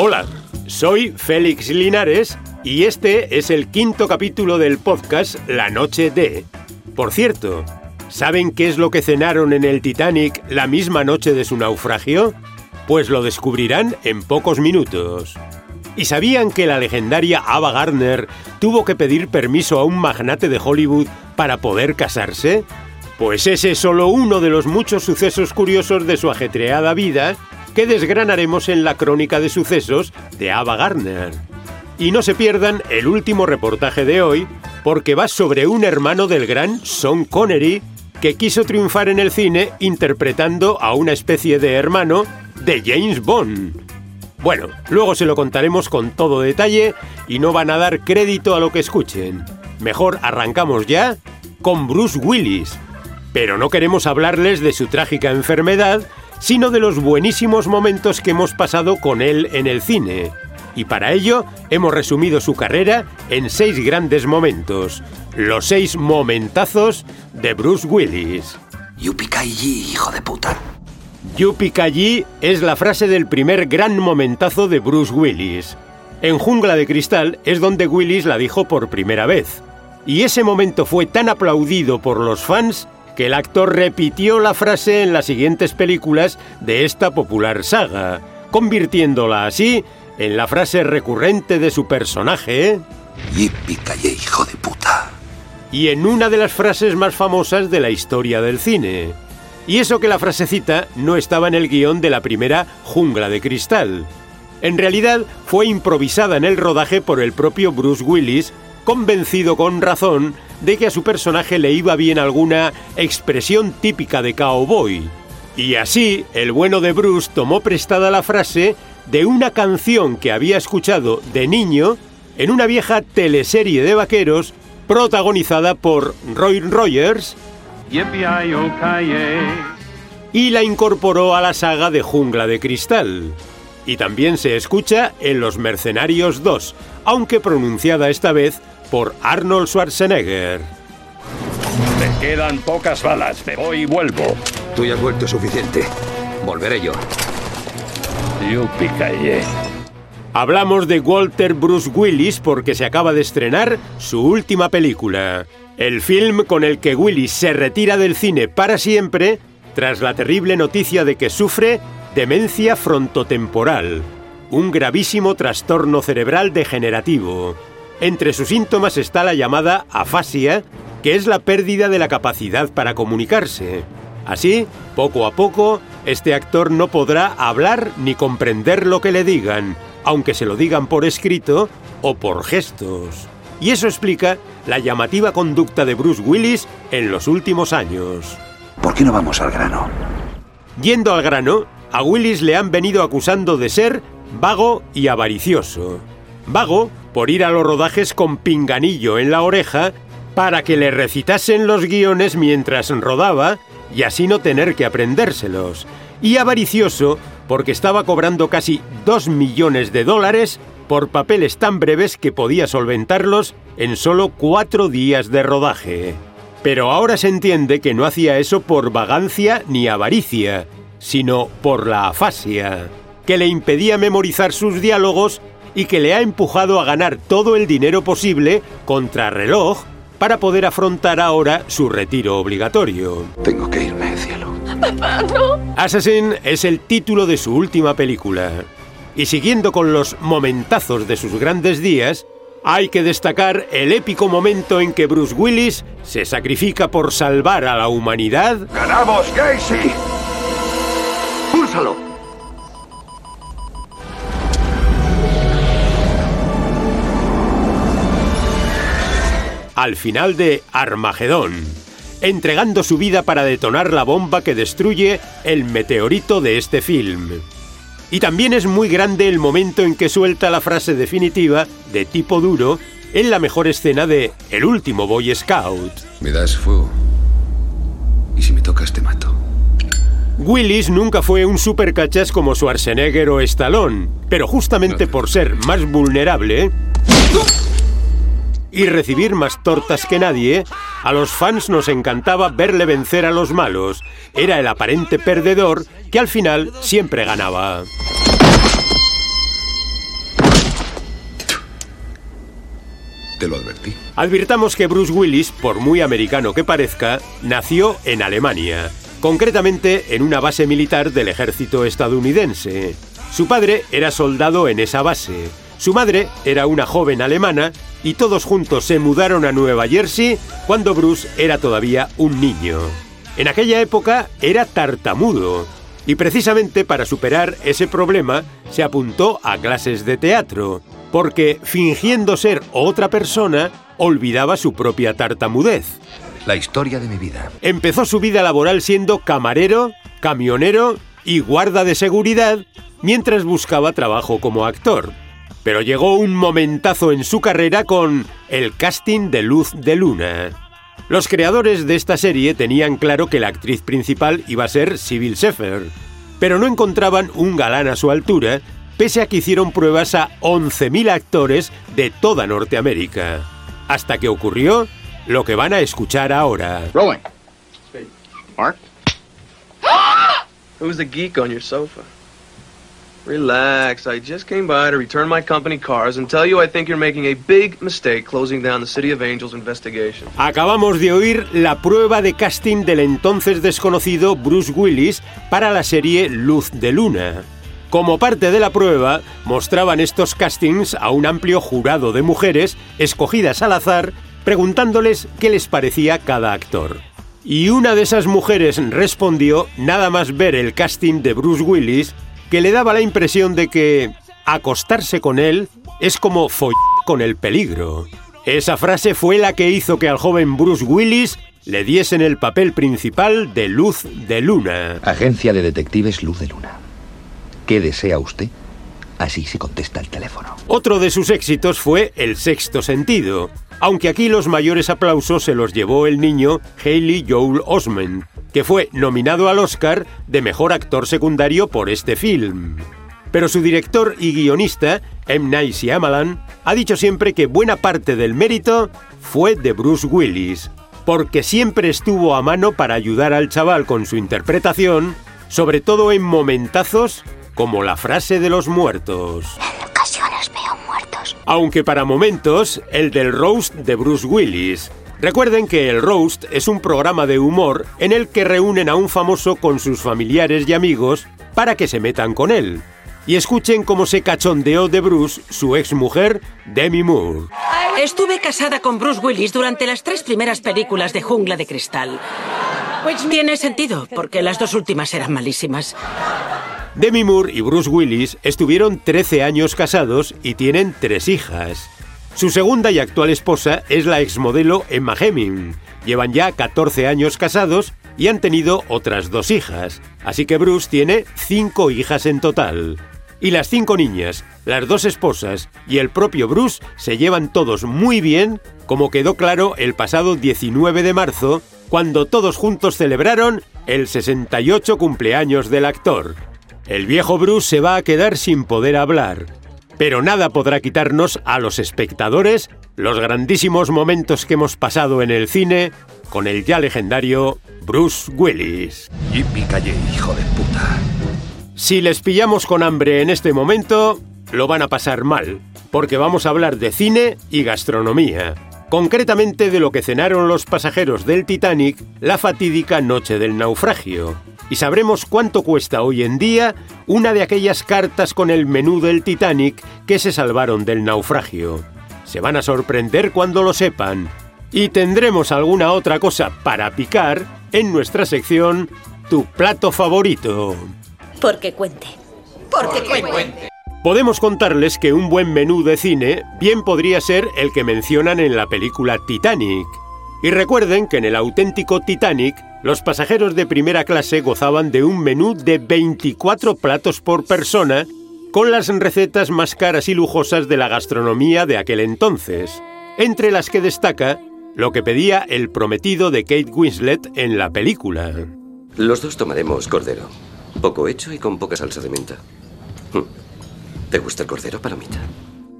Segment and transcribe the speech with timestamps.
[0.00, 0.26] Hola,
[0.68, 6.44] soy Félix Linares y este es el quinto capítulo del podcast La Noche de.
[6.94, 7.64] Por cierto,
[8.08, 12.32] ¿saben qué es lo que cenaron en el Titanic la misma noche de su naufragio?
[12.86, 15.34] Pues lo descubrirán en pocos minutos.
[15.96, 18.28] ¿Y sabían que la legendaria Ava Gardner
[18.60, 22.62] tuvo que pedir permiso a un magnate de Hollywood para poder casarse?
[23.18, 27.36] Pues ese es solo uno de los muchos sucesos curiosos de su ajetreada vida
[27.78, 31.30] que desgranaremos en la crónica de sucesos de Ava Gardner.
[31.96, 34.48] Y no se pierdan el último reportaje de hoy,
[34.82, 37.80] porque va sobre un hermano del gran Sean Connery
[38.20, 42.24] que quiso triunfar en el cine interpretando a una especie de hermano
[42.62, 43.80] de James Bond.
[44.38, 46.96] Bueno, luego se lo contaremos con todo detalle
[47.28, 49.44] y no van a dar crédito a lo que escuchen.
[49.78, 51.16] Mejor arrancamos ya
[51.62, 52.76] con Bruce Willis.
[53.32, 56.02] Pero no queremos hablarles de su trágica enfermedad,
[56.38, 60.30] sino de los buenísimos momentos que hemos pasado con él en el cine.
[60.74, 65.02] Y para ello hemos resumido su carrera en seis grandes momentos,
[65.36, 68.56] los seis momentazos de Bruce Willis.
[68.96, 70.56] Yupi hijo de puta.
[71.36, 71.72] Yupi
[72.40, 75.76] es la frase del primer gran momentazo de Bruce Willis.
[76.20, 79.62] En Jungla de Cristal es donde Willis la dijo por primera vez.
[80.06, 82.88] Y ese momento fue tan aplaudido por los fans
[83.18, 88.20] que el actor repitió la frase en las siguientes películas de esta popular saga,
[88.52, 89.84] convirtiéndola así
[90.18, 92.78] en la frase recurrente de su personaje.
[93.34, 95.10] Yippee hijo de puta.
[95.72, 99.10] Y en una de las frases más famosas de la historia del cine.
[99.66, 103.40] Y eso que la frasecita no estaba en el guion de la primera Jungla de
[103.40, 104.06] Cristal.
[104.62, 108.52] En realidad fue improvisada en el rodaje por el propio Bruce Willis,
[108.88, 114.32] convencido con razón de que a su personaje le iba bien alguna expresión típica de
[114.32, 115.02] cowboy.
[115.58, 120.56] Y así, el bueno de Bruce tomó prestada la frase de una canción que había
[120.56, 121.98] escuchado de niño
[122.38, 124.54] en una vieja teleserie de vaqueros
[124.86, 127.36] protagonizada por Roy Rogers
[130.32, 133.34] y la incorporó a la saga de Jungla de Cristal.
[133.84, 140.60] Y también se escucha en Los Mercenarios 2, aunque pronunciada esta vez por Arnold Schwarzenegger.
[141.98, 144.36] Me quedan pocas balas, me voy y vuelvo.
[144.74, 145.84] Tú ya has vuelto suficiente.
[146.44, 146.92] Volveré yo.
[148.50, 149.42] Yo picaye.
[150.32, 155.46] Hablamos de Walter Bruce Willis porque se acaba de estrenar su última película.
[155.76, 159.38] El film con el que Willis se retira del cine para siempre
[159.74, 161.80] tras la terrible noticia de que sufre
[162.14, 164.02] demencia frontotemporal,
[164.50, 167.54] un gravísimo trastorno cerebral degenerativo.
[168.00, 170.62] Entre sus síntomas está la llamada afasia,
[171.02, 173.82] que es la pérdida de la capacidad para comunicarse.
[174.24, 179.76] Así, poco a poco, este actor no podrá hablar ni comprender lo que le digan,
[180.04, 181.68] aunque se lo digan por escrito
[182.02, 183.26] o por gestos.
[183.60, 188.36] Y eso explica la llamativa conducta de Bruce Willis en los últimos años.
[188.80, 189.88] ¿Por qué no vamos al grano?
[190.80, 194.02] Yendo al grano, a Willis le han venido acusando de ser
[194.40, 195.98] vago y avaricioso.
[196.46, 199.92] Vago por ir a los rodajes con pinganillo en la oreja
[200.34, 203.58] para que le recitasen los guiones mientras rodaba
[203.94, 205.86] y así no tener que aprendérselos.
[206.22, 212.32] Y avaricioso porque estaba cobrando casi 2 millones de dólares por papeles tan breves que
[212.32, 216.14] podía solventarlos en solo cuatro días de rodaje.
[216.62, 220.66] Pero ahora se entiende que no hacía eso por vagancia ni avaricia,
[220.98, 222.88] sino por la afasia,
[223.26, 225.40] que le impedía memorizar sus diálogos
[225.78, 229.84] y que le ha empujado a ganar todo el dinero posible contra reloj
[230.18, 233.26] para poder afrontar ahora su retiro obligatorio.
[233.44, 234.52] Tengo que irme, cielo.
[234.80, 235.74] Papá, no.
[235.76, 238.50] Assassin es el título de su última película.
[239.14, 242.26] Y siguiendo con los momentazos de sus grandes días,
[242.64, 247.76] hay que destacar el épico momento en que Bruce Willis se sacrifica por salvar a
[247.76, 248.66] la humanidad.
[248.74, 249.92] ¡Ganamos, Casey!
[251.52, 252.07] ¡Púlsalo!
[259.78, 261.52] Al final de Armagedón,
[262.20, 267.30] entregando su vida para detonar la bomba que destruye el meteorito de este film.
[268.10, 272.40] Y también es muy grande el momento en que suelta la frase definitiva, de tipo
[272.40, 272.80] duro,
[273.14, 275.92] en la mejor escena de El último Boy Scout.
[276.20, 276.90] Me das fuego.
[278.36, 279.32] Y si me tocas te mato.
[280.38, 286.72] Willis nunca fue un supercachas como Schwarzenegger o Stallone, pero justamente por ser más vulnerable
[288.70, 290.64] y recibir más tortas que nadie,
[291.02, 294.02] a los fans nos encantaba verle vencer a los malos.
[294.34, 297.84] Era el aparente perdedor que al final siempre ganaba.
[303.38, 303.94] Te lo advertí.
[304.16, 310.40] Advirtamos que Bruce Willis, por muy americano que parezca, nació en Alemania, concretamente en una
[310.40, 312.96] base militar del ejército estadounidense.
[313.30, 315.48] Su padre era soldado en esa base.
[315.78, 317.72] Su madre era una joven alemana
[318.02, 322.78] y todos juntos se mudaron a Nueva Jersey cuando Bruce era todavía un niño.
[323.36, 325.66] En aquella época era tartamudo
[326.06, 330.80] y precisamente para superar ese problema se apuntó a clases de teatro,
[331.12, 335.84] porque fingiendo ser otra persona, olvidaba su propia tartamudez.
[336.46, 337.50] La historia de mi vida.
[337.60, 342.60] Empezó su vida laboral siendo camarero, camionero y guarda de seguridad
[343.02, 345.12] mientras buscaba trabajo como actor.
[345.68, 350.48] Pero llegó un momentazo en su carrera con el casting de Luz de Luna.
[351.10, 355.34] Los creadores de esta serie tenían claro que la actriz principal iba a ser Sybil
[355.34, 355.82] Sheffer,
[356.40, 358.62] pero no encontraban un galán a su altura,
[358.96, 363.40] pese a que hicieron pruebas a 11.000 actores de toda Norteamérica.
[363.88, 364.88] Hasta que ocurrió
[365.26, 366.88] lo que van a escuchar ahora.
[366.94, 367.20] Rolling.
[368.56, 368.78] Mark?
[370.80, 372.00] Who's the geek on your sofa?
[373.28, 374.06] Relax.
[374.06, 376.96] I just came by to return my company cars and tell you I think you're
[376.96, 380.26] making a big mistake closing down the City of Angels investigation.
[380.38, 386.30] Acabamos de oír la prueba de casting del entonces desconocido Bruce Willis para la serie
[386.30, 387.42] Luz de Luna.
[387.90, 393.60] Como parte de la prueba, mostraban estos castings a un amplio jurado de mujeres escogidas
[393.60, 394.14] al azar,
[394.44, 397.00] preguntándoles qué les parecía cada actor.
[397.44, 402.14] Y una de esas mujeres respondió, nada más ver el casting de Bruce Willis,
[402.50, 404.10] que le daba la impresión de que
[404.44, 405.68] acostarse con él
[406.00, 408.06] es como follar con el peligro.
[408.46, 412.72] Esa frase fue la que hizo que al joven Bruce Willis le diesen el papel
[412.72, 415.00] principal de Luz de Luna.
[415.02, 416.78] Agencia de Detectives Luz de Luna.
[417.66, 418.48] ¿Qué desea usted?
[419.18, 420.56] Así se contesta el teléfono.
[420.66, 425.72] Otro de sus éxitos fue El sexto sentido, aunque aquí los mayores aplausos se los
[425.72, 431.68] llevó el niño Haley Joel Osment, que fue nominado al Oscar de Mejor Actor Secundario
[431.68, 432.76] por este film.
[433.30, 435.50] Pero su director y guionista, M.
[435.50, 438.90] Night Shyamalan, ha dicho siempre que buena parte del mérito
[439.20, 440.70] fue de Bruce Willis,
[441.04, 445.14] porque siempre estuvo a mano para ayudar al chaval con su interpretación,
[445.48, 449.58] sobre todo en momentazos como la frase de los muertos.
[451.50, 454.90] Aunque para momentos, el del roast de Bruce Willis.
[455.18, 459.08] Recuerden que el roast es un programa de humor en el que reúnen a un
[459.08, 462.82] famoso con sus familiares y amigos para que se metan con él.
[463.26, 467.46] Y escuchen cómo se cachondeó de Bruce su exmujer, Demi Moore.
[467.98, 472.20] Estuve casada con Bruce Willis durante las tres primeras películas de Jungla de Cristal.
[473.30, 475.96] Tiene sentido, porque las dos últimas eran malísimas.
[476.98, 481.88] Demi Moore y Bruce Willis estuvieron 13 años casados y tienen tres hijas.
[482.34, 485.76] Su segunda y actual esposa es la exmodelo Emma Hemming.
[486.04, 491.24] Llevan ya 14 años casados y han tenido otras dos hijas, así que Bruce tiene
[491.36, 492.96] cinco hijas en total.
[493.38, 498.20] Y las cinco niñas, las dos esposas y el propio Bruce se llevan todos muy
[498.20, 504.98] bien, como quedó claro el pasado 19 de marzo, cuando todos juntos celebraron el 68
[504.98, 506.34] cumpleaños del actor.
[506.88, 509.44] El viejo Bruce se va a quedar sin poder hablar,
[509.98, 515.48] pero nada podrá quitarnos a los espectadores los grandísimos momentos que hemos pasado en el
[515.48, 515.92] cine
[516.30, 519.10] con el ya legendario Bruce Willis.
[519.34, 520.98] Yippee calle, hijo de puta.
[521.74, 524.18] Si les pillamos con hambre en este momento,
[524.50, 528.54] lo van a pasar mal, porque vamos a hablar de cine y gastronomía.
[528.88, 534.34] Concretamente de lo que cenaron los pasajeros del Titanic la fatídica noche del naufragio.
[534.70, 536.74] Y sabremos cuánto cuesta hoy en día
[537.06, 541.84] una de aquellas cartas con el menú del Titanic que se salvaron del naufragio.
[542.24, 544.28] Se van a sorprender cuando lo sepan.
[544.72, 548.88] Y tendremos alguna otra cosa para picar en nuestra sección
[549.28, 550.76] Tu plato favorito.
[551.40, 552.06] Porque cuente.
[552.70, 553.68] Porque cuente.
[554.02, 558.54] Podemos contarles que un buen menú de cine bien podría ser el que mencionan en
[558.54, 559.88] la película Titanic.
[560.40, 565.18] Y recuerden que en el auténtico Titanic, los pasajeros de primera clase gozaban de un
[565.18, 568.06] menú de 24 platos por persona,
[568.52, 572.80] con las recetas más caras y lujosas de la gastronomía de aquel entonces,
[573.18, 574.40] entre las que destaca
[574.76, 578.32] lo que pedía el prometido de Kate Winslet en la película.
[578.96, 580.28] Los dos tomaremos cordero.
[580.80, 582.36] Poco hecho y con poca salsa de menta.
[583.12, 583.47] Hmm.
[584.10, 585.18] ¿Te gusta el cordero, palomita?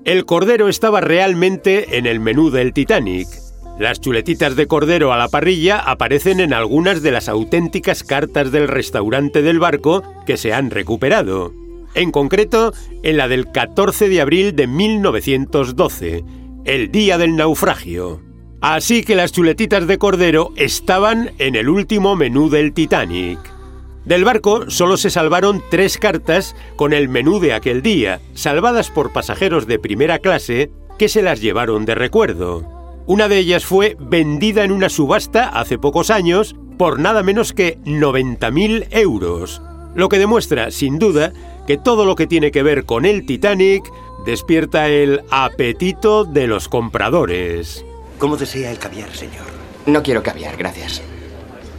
[0.04, 3.28] El cordero estaba realmente en el menú del Titanic.
[3.78, 8.68] Las chuletitas de cordero a la parrilla aparecen en algunas de las auténticas cartas del
[8.68, 11.52] restaurante del barco que se han recuperado.
[11.94, 16.24] En concreto, en la del 14 de abril de 1912,
[16.64, 18.20] el día del naufragio.
[18.60, 23.38] Así que las chuletitas de cordero estaban en el último menú del Titanic.
[24.04, 29.12] Del barco solo se salvaron tres cartas con el menú de aquel día, salvadas por
[29.12, 32.64] pasajeros de primera clase que se las llevaron de recuerdo.
[33.06, 37.78] Una de ellas fue vendida en una subasta hace pocos años por nada menos que
[37.80, 39.60] 90.000 euros,
[39.94, 41.32] lo que demuestra, sin duda,
[41.66, 43.90] que todo lo que tiene que ver con el Titanic
[44.24, 47.84] despierta el apetito de los compradores.
[48.18, 49.46] ¿Cómo desea el caviar, señor?
[49.86, 51.02] No quiero caviar, gracias.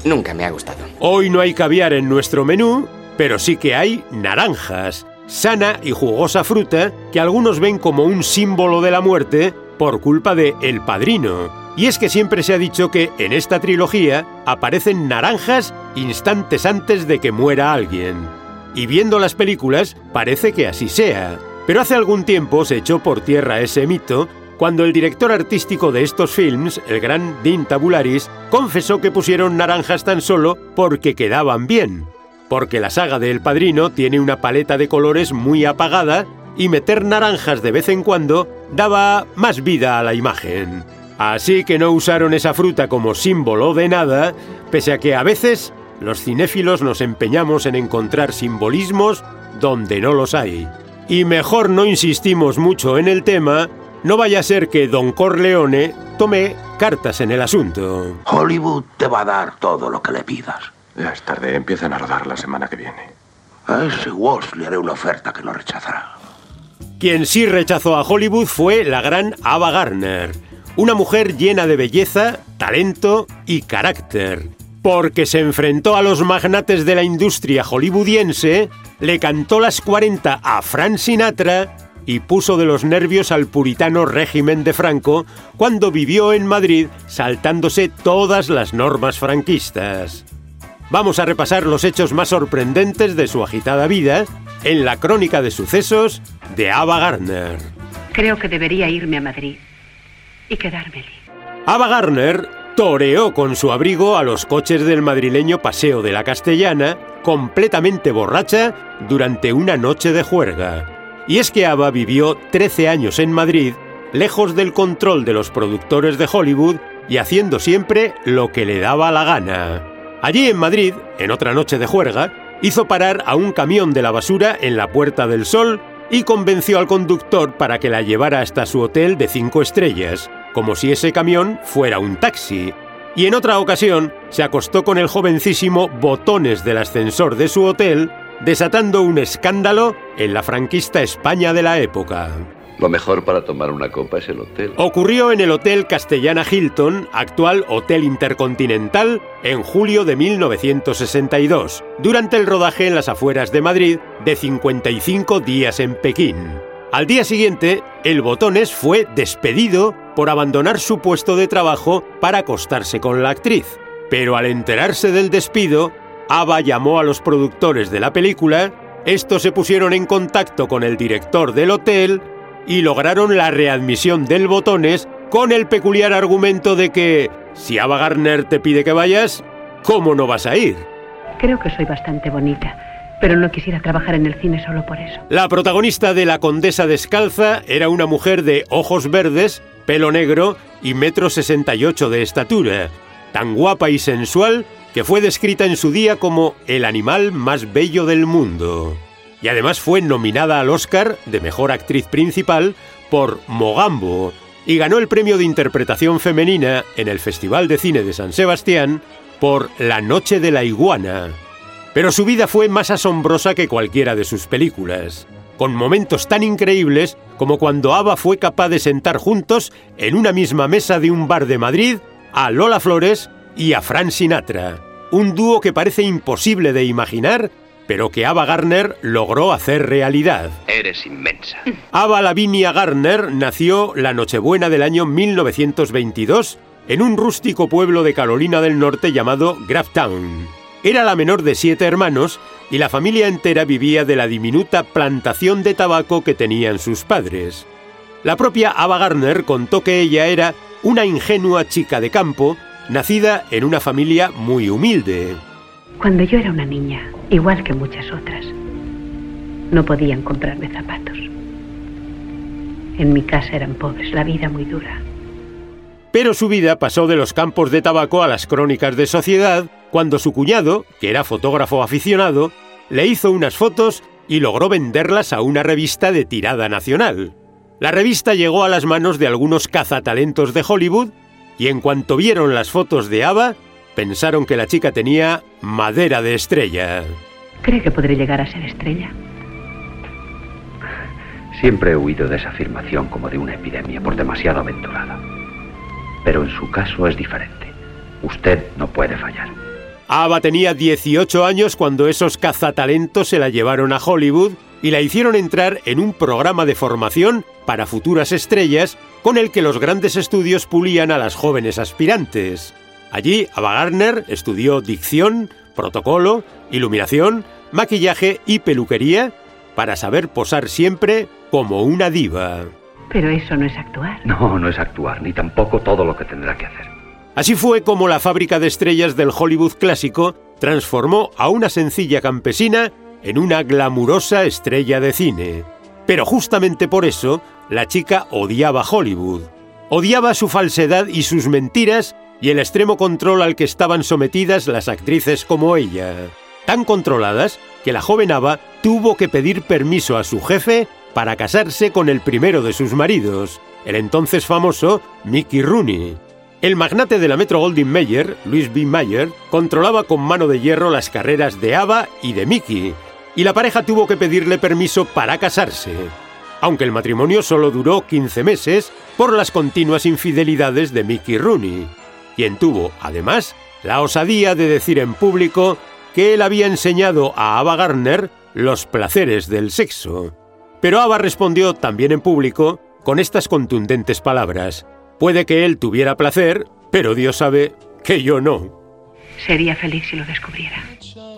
[0.03, 0.79] Nunca me ha gustado.
[0.99, 2.87] Hoy no hay caviar en nuestro menú,
[3.17, 8.81] pero sí que hay naranjas, sana y jugosa fruta que algunos ven como un símbolo
[8.81, 11.49] de la muerte por culpa de El Padrino.
[11.75, 17.07] Y es que siempre se ha dicho que en esta trilogía aparecen naranjas instantes antes
[17.07, 18.27] de que muera alguien.
[18.75, 21.39] Y viendo las películas parece que así sea.
[21.65, 24.27] Pero hace algún tiempo se echó por tierra ese mito
[24.59, 30.03] cuando el director artístico de estos films, el gran Dean Tabularis, confesó que pusieron naranjas
[30.03, 32.05] tan solo porque quedaban bien.
[32.49, 36.25] Porque la saga de El Padrino tiene una paleta de colores muy apagada
[36.57, 40.83] y meter naranjas de vez en cuando daba más vida a la imagen.
[41.17, 44.33] Así que no usaron esa fruta como símbolo de nada,
[44.71, 49.23] pese a que a veces los cinéfilos nos empeñamos en encontrar simbolismos
[49.61, 50.67] donde no los hay.
[51.07, 53.69] Y mejor no insistimos mucho en el tema,
[54.03, 58.17] no vaya a ser que Don Corleone tome cartas en el asunto.
[58.25, 60.71] Hollywood te va a dar todo lo que le pidas.
[60.95, 63.11] Ya es tarde, empiezan a rodar la semana que viene.
[63.67, 66.15] A ese Walsh le haré una oferta que no rechazará.
[66.99, 70.31] Quien sí rechazó a Hollywood fue la gran Ava Gardner,
[70.75, 74.49] una mujer llena de belleza, talento y carácter.
[74.81, 80.61] Porque se enfrentó a los magnates de la industria hollywoodiense, le cantó las 40 a
[80.61, 85.25] Frank Sinatra y puso de los nervios al puritano régimen de Franco
[85.57, 90.25] cuando vivió en Madrid saltándose todas las normas franquistas.
[90.89, 94.25] Vamos a repasar los hechos más sorprendentes de su agitada vida
[94.63, 96.21] en la crónica de sucesos
[96.55, 97.57] de Ava Gardner.
[98.13, 99.57] Creo que debería irme a Madrid
[100.49, 101.19] y quedarme allí.
[101.67, 106.97] Ava Gardner toreó con su abrigo a los coches del madrileño Paseo de la Castellana,
[107.23, 110.98] completamente borracha, durante una noche de juerga.
[111.29, 113.75] Y es que Ava vivió 13 años en Madrid,
[114.13, 119.11] lejos del control de los productores de Hollywood y haciendo siempre lo que le daba
[119.11, 119.83] la gana.
[120.23, 124.09] Allí en Madrid, en otra noche de juerga, hizo parar a un camión de la
[124.09, 128.65] basura en la Puerta del Sol y convenció al conductor para que la llevara hasta
[128.65, 132.73] su hotel de cinco estrellas, como si ese camión fuera un taxi.
[133.15, 138.11] Y en otra ocasión se acostó con el jovencísimo Botones del ascensor de su hotel,
[138.45, 142.31] desatando un escándalo en la franquista España de la época.
[142.79, 144.73] Lo mejor para tomar una copa es el hotel.
[144.77, 152.45] Ocurrió en el Hotel Castellana Hilton, actual Hotel Intercontinental, en julio de 1962, durante el
[152.45, 156.37] rodaje en las afueras de Madrid de 55 días en Pekín.
[156.93, 162.99] Al día siguiente, el Botones fue despedido por abandonar su puesto de trabajo para acostarse
[163.01, 163.77] con la actriz.
[164.09, 165.91] Pero al enterarse del despido,
[166.29, 168.71] Ava llamó a los productores de la película,
[169.05, 172.21] estos se pusieron en contacto con el director del hotel
[172.67, 178.43] y lograron la readmisión del Botones con el peculiar argumento de que si Ava Gardner
[178.43, 179.43] te pide que vayas,
[179.83, 180.77] ¿cómo no vas a ir?
[181.39, 182.77] Creo que soy bastante bonita,
[183.19, 185.19] pero no quisiera trabajar en el cine solo por eso.
[185.29, 190.93] La protagonista de La Condesa Descalza era una mujer de ojos verdes, pelo negro y
[190.93, 192.89] metro sesenta y ocho de estatura,
[193.31, 198.05] tan guapa y sensual que fue descrita en su día como el animal más bello
[198.05, 198.97] del mundo.
[199.41, 202.75] Y además fue nominada al Oscar de Mejor Actriz Principal
[203.09, 204.33] por Mogambo
[204.65, 209.01] y ganó el premio de interpretación femenina en el Festival de Cine de San Sebastián
[209.39, 211.29] por La Noche de la Iguana.
[211.93, 215.27] Pero su vida fue más asombrosa que cualquiera de sus películas,
[215.57, 220.67] con momentos tan increíbles como cuando Ava fue capaz de sentar juntos en una misma
[220.67, 221.97] mesa de un bar de Madrid
[222.31, 224.79] a Lola Flores y a Frank Sinatra,
[225.11, 227.51] un dúo que parece imposible de imaginar,
[227.87, 230.51] pero que Ava Gardner logró hacer realidad.
[230.67, 231.57] Eres inmensa.
[231.91, 238.61] Ava Lavinia Gardner nació la Nochebuena del año 1922 en un rústico pueblo de Carolina
[238.61, 240.47] del Norte llamado Graftown.
[240.83, 242.39] Era la menor de siete hermanos
[242.71, 247.65] y la familia entera vivía de la diminuta plantación de tabaco que tenían sus padres.
[248.23, 250.53] La propia Ava Gardner contó que ella era
[250.83, 252.55] una ingenua chica de campo,
[252.89, 255.35] nacida en una familia muy humilde.
[255.99, 258.45] Cuando yo era una niña, igual que muchas otras,
[259.71, 261.17] no podían comprarme zapatos.
[262.97, 264.99] En mi casa eran pobres, la vida muy dura.
[266.11, 270.17] Pero su vida pasó de los campos de tabaco a las crónicas de sociedad cuando
[270.17, 272.51] su cuñado, que era fotógrafo aficionado,
[272.89, 277.35] le hizo unas fotos y logró venderlas a una revista de tirada nacional.
[277.79, 281.09] La revista llegó a las manos de algunos cazatalentos de Hollywood
[281.59, 283.53] y en cuanto vieron las fotos de Ava,
[283.93, 287.03] pensaron que la chica tenía madera de estrella.
[287.61, 289.11] ¿Cree que podré llegar a ser estrella?
[291.59, 295.19] Siempre he huido de esa afirmación como de una epidemia por demasiado aventurada.
[296.23, 297.67] Pero en su caso es diferente.
[298.23, 299.49] Usted no puede fallar.
[300.07, 305.35] Ava tenía 18 años cuando esos cazatalentos se la llevaron a Hollywood y la hicieron
[305.35, 310.65] entrar en un programa de formación para futuras estrellas con el que los grandes estudios
[310.65, 312.73] pulían a las jóvenes aspirantes.
[313.11, 319.33] Allí, Ava Gardner estudió dicción, protocolo, iluminación, maquillaje y peluquería
[319.75, 322.65] para saber posar siempre como una diva.
[323.11, 324.19] Pero eso no es actuar.
[324.25, 326.87] No, no es actuar, ni tampoco todo lo que tendrá que hacer.
[327.35, 332.91] Así fue como la fábrica de estrellas del Hollywood clásico transformó a una sencilla campesina
[333.23, 335.63] en una glamurosa estrella de cine.
[336.05, 339.43] Pero justamente por eso, la chica odiaba Hollywood.
[339.89, 344.87] Odiaba su falsedad y sus mentiras y el extremo control al que estaban sometidas las
[344.87, 346.15] actrices como ella.
[346.65, 351.91] Tan controladas que la joven Ava tuvo que pedir permiso a su jefe para casarse
[351.91, 356.17] con el primero de sus maridos, el entonces famoso Mickey Rooney.
[356.61, 358.85] El magnate de la Metro Goldwyn Mayer, Louis B.
[358.85, 362.93] Mayer, controlaba con mano de hierro las carreras de Ava y de Mickey,
[363.39, 365.93] y la pareja tuvo que pedirle permiso para casarse,
[366.59, 371.87] aunque el matrimonio solo duró 15 meses por las continuas infidelidades de Mickey Rooney,
[372.35, 375.77] quien tuvo, además, la osadía de decir en público
[376.13, 380.35] que él había enseñado a Ava Gardner los placeres del sexo.
[380.81, 384.85] Pero Ava respondió también en público con estas contundentes palabras.
[385.17, 387.73] Puede que él tuviera placer, pero Dios sabe
[388.03, 388.77] que yo no.
[389.47, 390.83] Sería feliz si lo descubriera.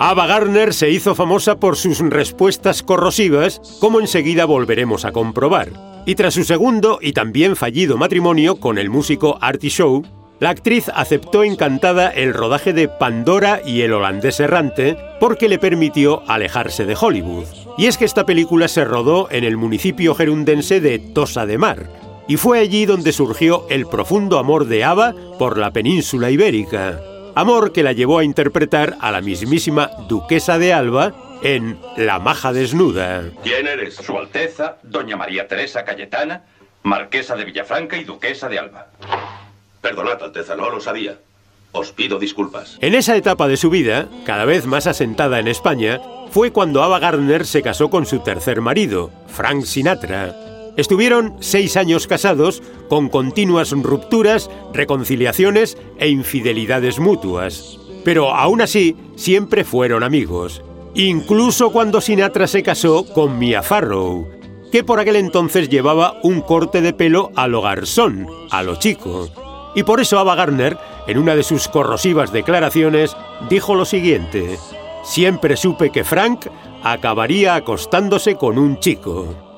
[0.04, 5.70] Ava Gardner se hizo famosa por sus respuestas corrosivas, como enseguida volveremos a comprobar.
[6.08, 10.02] Y tras su segundo y también fallido matrimonio con el músico Artie Shaw,
[10.40, 16.24] la actriz aceptó encantada el rodaje de Pandora y el holandés errante porque le permitió
[16.28, 17.46] alejarse de Hollywood.
[17.78, 21.92] Y es que esta película se rodó en el municipio gerundense de Tosa de Mar,
[22.28, 27.00] y fue allí donde surgió el profundo amor de Ava por la península ibérica.
[27.36, 32.52] Amor que la llevó a interpretar a la mismísima Duquesa de Alba en La Maja
[32.52, 33.24] Desnuda.
[33.44, 33.96] ¿Quién eres?
[33.96, 36.44] Su Alteza, Doña María Teresa Cayetana,
[36.84, 38.88] Marquesa de Villafranca y Duquesa de Alba.
[39.82, 41.18] Perdonad, Alteza, no lo sabía.
[41.72, 42.78] Os pido disculpas.
[42.82, 47.00] En esa etapa de su vida, cada vez más asentada en España, fue cuando Ava
[47.00, 50.36] Gardner se casó con su tercer marido, Frank Sinatra.
[50.78, 57.78] Estuvieron seis años casados, con continuas rupturas, reconciliaciones e infidelidades mutuas.
[58.04, 60.62] Pero aún así, siempre fueron amigos.
[60.94, 64.28] Incluso cuando Sinatra se casó con Mia Farrow,
[64.72, 69.30] que por aquel entonces llevaba un corte de pelo a lo garzón, a lo chico.
[69.76, 73.16] Y por eso Ava Gardner, en una de sus corrosivas declaraciones,
[73.50, 74.58] dijo lo siguiente:
[75.04, 76.48] Siempre supe que Frank
[76.84, 79.51] acabaría acostándose con un chico.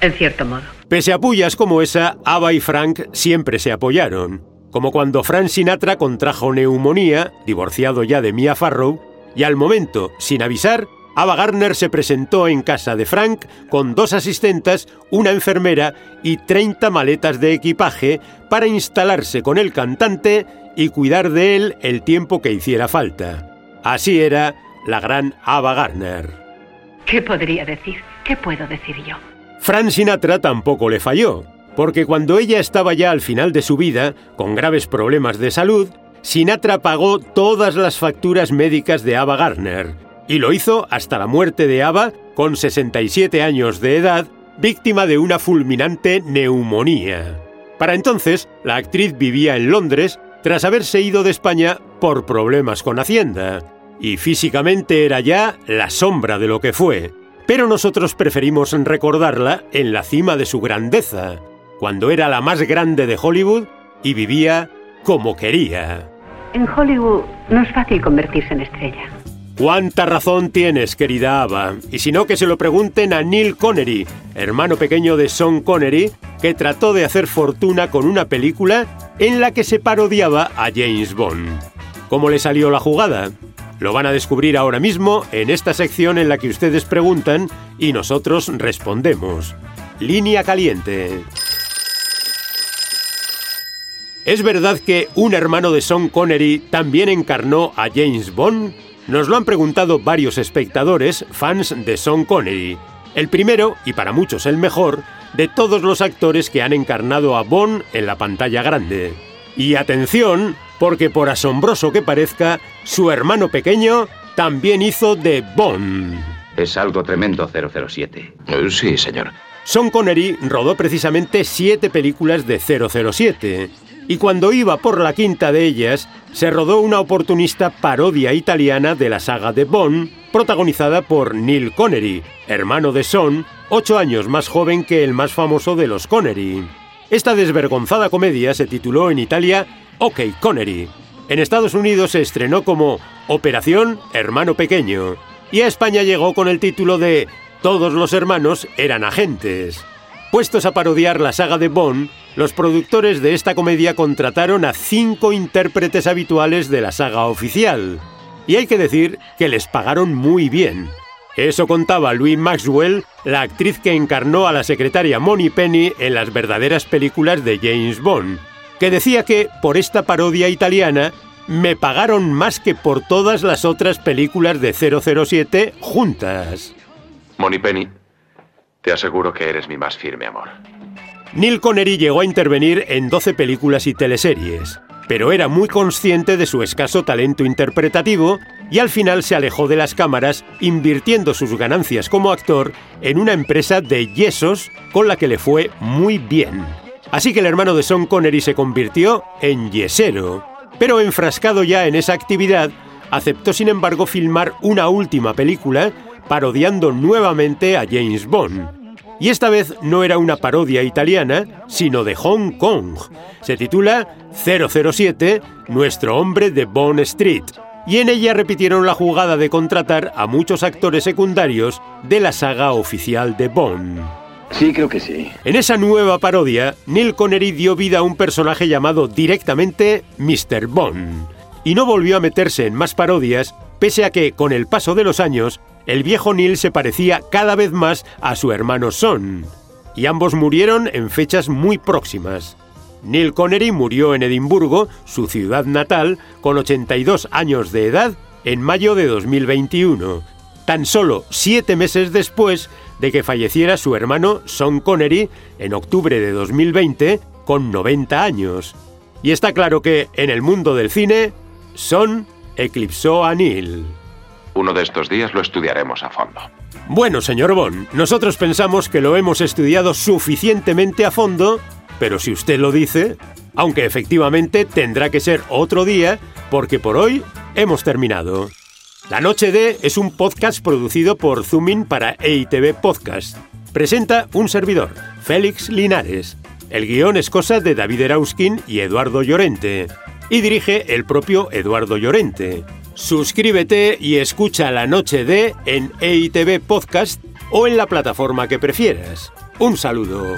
[0.00, 0.62] En cierto modo.
[0.88, 4.42] Pese a pullas como esa, Ava y Frank siempre se apoyaron.
[4.70, 9.00] Como cuando Frank Sinatra contrajo neumonía, divorciado ya de Mia Farrow,
[9.34, 14.12] y al momento, sin avisar, Ava Gardner se presentó en casa de Frank con dos
[14.12, 21.30] asistentes, una enfermera y 30 maletas de equipaje para instalarse con el cantante y cuidar
[21.30, 23.56] de él el tiempo que hiciera falta.
[23.82, 24.54] Así era
[24.86, 26.30] la gran Ava Gardner.
[27.04, 27.96] ¿Qué podría decir?
[28.22, 29.16] ¿Qué puedo decir yo?
[29.60, 31.44] Frank Sinatra tampoco le falló,
[31.76, 35.88] porque cuando ella estaba ya al final de su vida, con graves problemas de salud,
[36.22, 39.94] Sinatra pagó todas las facturas médicas de Ava Gardner
[40.28, 45.18] y lo hizo hasta la muerte de Ava con 67 años de edad, víctima de
[45.18, 47.40] una fulminante neumonía.
[47.78, 52.98] Para entonces, la actriz vivía en Londres tras haberse ido de España por problemas con
[52.98, 53.62] Hacienda,
[54.00, 57.12] y físicamente era ya la sombra de lo que fue.
[57.48, 61.36] Pero nosotros preferimos recordarla en la cima de su grandeza,
[61.78, 63.64] cuando era la más grande de Hollywood
[64.02, 64.68] y vivía
[65.02, 66.10] como quería.
[66.52, 69.08] En Hollywood no es fácil convertirse en estrella.
[69.56, 71.76] ¿Cuánta razón tienes, querida Ava?
[71.90, 76.12] Y si no, que se lo pregunten a Neil Connery, hermano pequeño de Sean Connery,
[76.42, 78.84] que trató de hacer fortuna con una película
[79.18, 81.48] en la que se parodiaba a James Bond.
[82.10, 83.30] ¿Cómo le salió la jugada?
[83.80, 87.92] Lo van a descubrir ahora mismo en esta sección en la que ustedes preguntan y
[87.92, 89.54] nosotros respondemos.
[90.00, 91.24] Línea caliente.
[94.24, 98.74] ¿Es verdad que un hermano de Sean Connery también encarnó a James Bond?
[99.06, 102.76] Nos lo han preguntado varios espectadores, fans de Sean Connery.
[103.14, 107.42] El primero, y para muchos el mejor, de todos los actores que han encarnado a
[107.42, 109.14] Bond en la pantalla grande.
[109.56, 116.18] Y atención, porque por asombroso que parezca, su hermano pequeño también hizo de Bond.
[116.56, 118.34] Es algo tremendo 007.
[118.46, 119.30] Eh, sí, señor.
[119.64, 123.70] Sean Connery rodó precisamente siete películas de 007.
[124.08, 129.10] Y cuando iba por la quinta de ellas, se rodó una oportunista parodia italiana de
[129.10, 134.84] la saga de Bond, protagonizada por Neil Connery, hermano de Sean, ocho años más joven
[134.84, 136.66] que el más famoso de los Connery.
[137.10, 139.66] Esta desvergonzada comedia se tituló en Italia
[139.98, 140.88] OK Connery.
[141.28, 145.16] En Estados Unidos se estrenó como Operación Hermano Pequeño
[145.50, 147.28] y a España llegó con el título de
[147.62, 149.84] Todos los hermanos eran agentes.
[150.30, 155.32] Puestos a parodiar la saga de Bond, los productores de esta comedia contrataron a cinco
[155.32, 157.98] intérpretes habituales de la saga oficial.
[158.46, 160.88] Y hay que decir que les pagaron muy bien.
[161.36, 166.32] Eso contaba Louis Maxwell, la actriz que encarnó a la secretaria Moni Penny en las
[166.32, 168.38] verdaderas películas de James Bond,
[168.78, 171.12] que decía que, por esta parodia italiana,
[171.46, 176.74] me pagaron más que por todas las otras películas de 007 juntas.
[177.62, 177.88] Penny,
[178.82, 180.48] te aseguro que eres mi más firme amor.
[181.32, 186.46] Neil Connery llegó a intervenir en 12 películas y teleseries, pero era muy consciente de
[186.46, 188.38] su escaso talento interpretativo
[188.70, 193.32] y al final se alejó de las cámaras invirtiendo sus ganancias como actor en una
[193.32, 196.64] empresa de yesos con la que le fue muy bien.
[197.10, 200.44] Así que el hermano de Sean Connery se convirtió en yesero,
[200.78, 202.70] pero enfrascado ya en esa actividad,
[203.10, 205.90] aceptó sin embargo filmar una última película
[206.28, 208.78] parodiando nuevamente a James Bond.
[209.20, 212.96] Y esta vez no era una parodia italiana, sino de Hong Kong.
[213.40, 217.44] Se titula 007, Nuestro hombre de Bond Street.
[217.86, 222.72] Y en ella repitieron la jugada de contratar a muchos actores secundarios de la saga
[222.72, 224.27] oficial de Bond.
[224.50, 225.30] Sí, creo que sí.
[225.44, 230.66] En esa nueva parodia, Neil Connery dio vida a un personaje llamado directamente Mr.
[230.66, 231.26] Bond.
[231.64, 235.04] Y no volvió a meterse en más parodias, pese a que, con el paso de
[235.04, 239.46] los años, el viejo Neil se parecía cada vez más a su hermano Son,
[239.94, 242.56] y ambos murieron en fechas muy próximas.
[243.02, 248.12] Neil Connery murió en Edimburgo, su ciudad natal, con 82 años de edad,
[248.44, 250.22] en mayo de 2021,
[250.64, 256.32] tan solo siete meses después de que falleciera su hermano Sean Connery en octubre de
[256.32, 258.74] 2020, con 90 años.
[259.22, 261.32] Y está claro que, en el mundo del cine,
[261.74, 263.84] Sean eclipsó a Neil.
[264.54, 266.40] Uno de estos días lo estudiaremos a fondo.
[266.88, 271.60] Bueno, señor Bond, nosotros pensamos que lo hemos estudiado suficientemente a fondo,
[271.98, 273.16] pero si usted lo dice,
[273.54, 276.18] aunque efectivamente tendrá que ser otro día,
[276.50, 277.22] porque por hoy
[277.54, 278.48] hemos terminado.
[279.10, 283.38] La Noche D es un podcast producido por Zoomin para EITV Podcast.
[283.72, 284.90] Presenta un servidor,
[285.22, 286.36] Félix Linares.
[286.68, 289.86] El guion es cosa de David Erauskin y Eduardo Llorente.
[290.28, 292.64] Y dirige el propio Eduardo Llorente.
[292.92, 299.32] Suscríbete y escucha La Noche D en EITV Podcast o en la plataforma que prefieras.
[299.58, 300.36] Un saludo.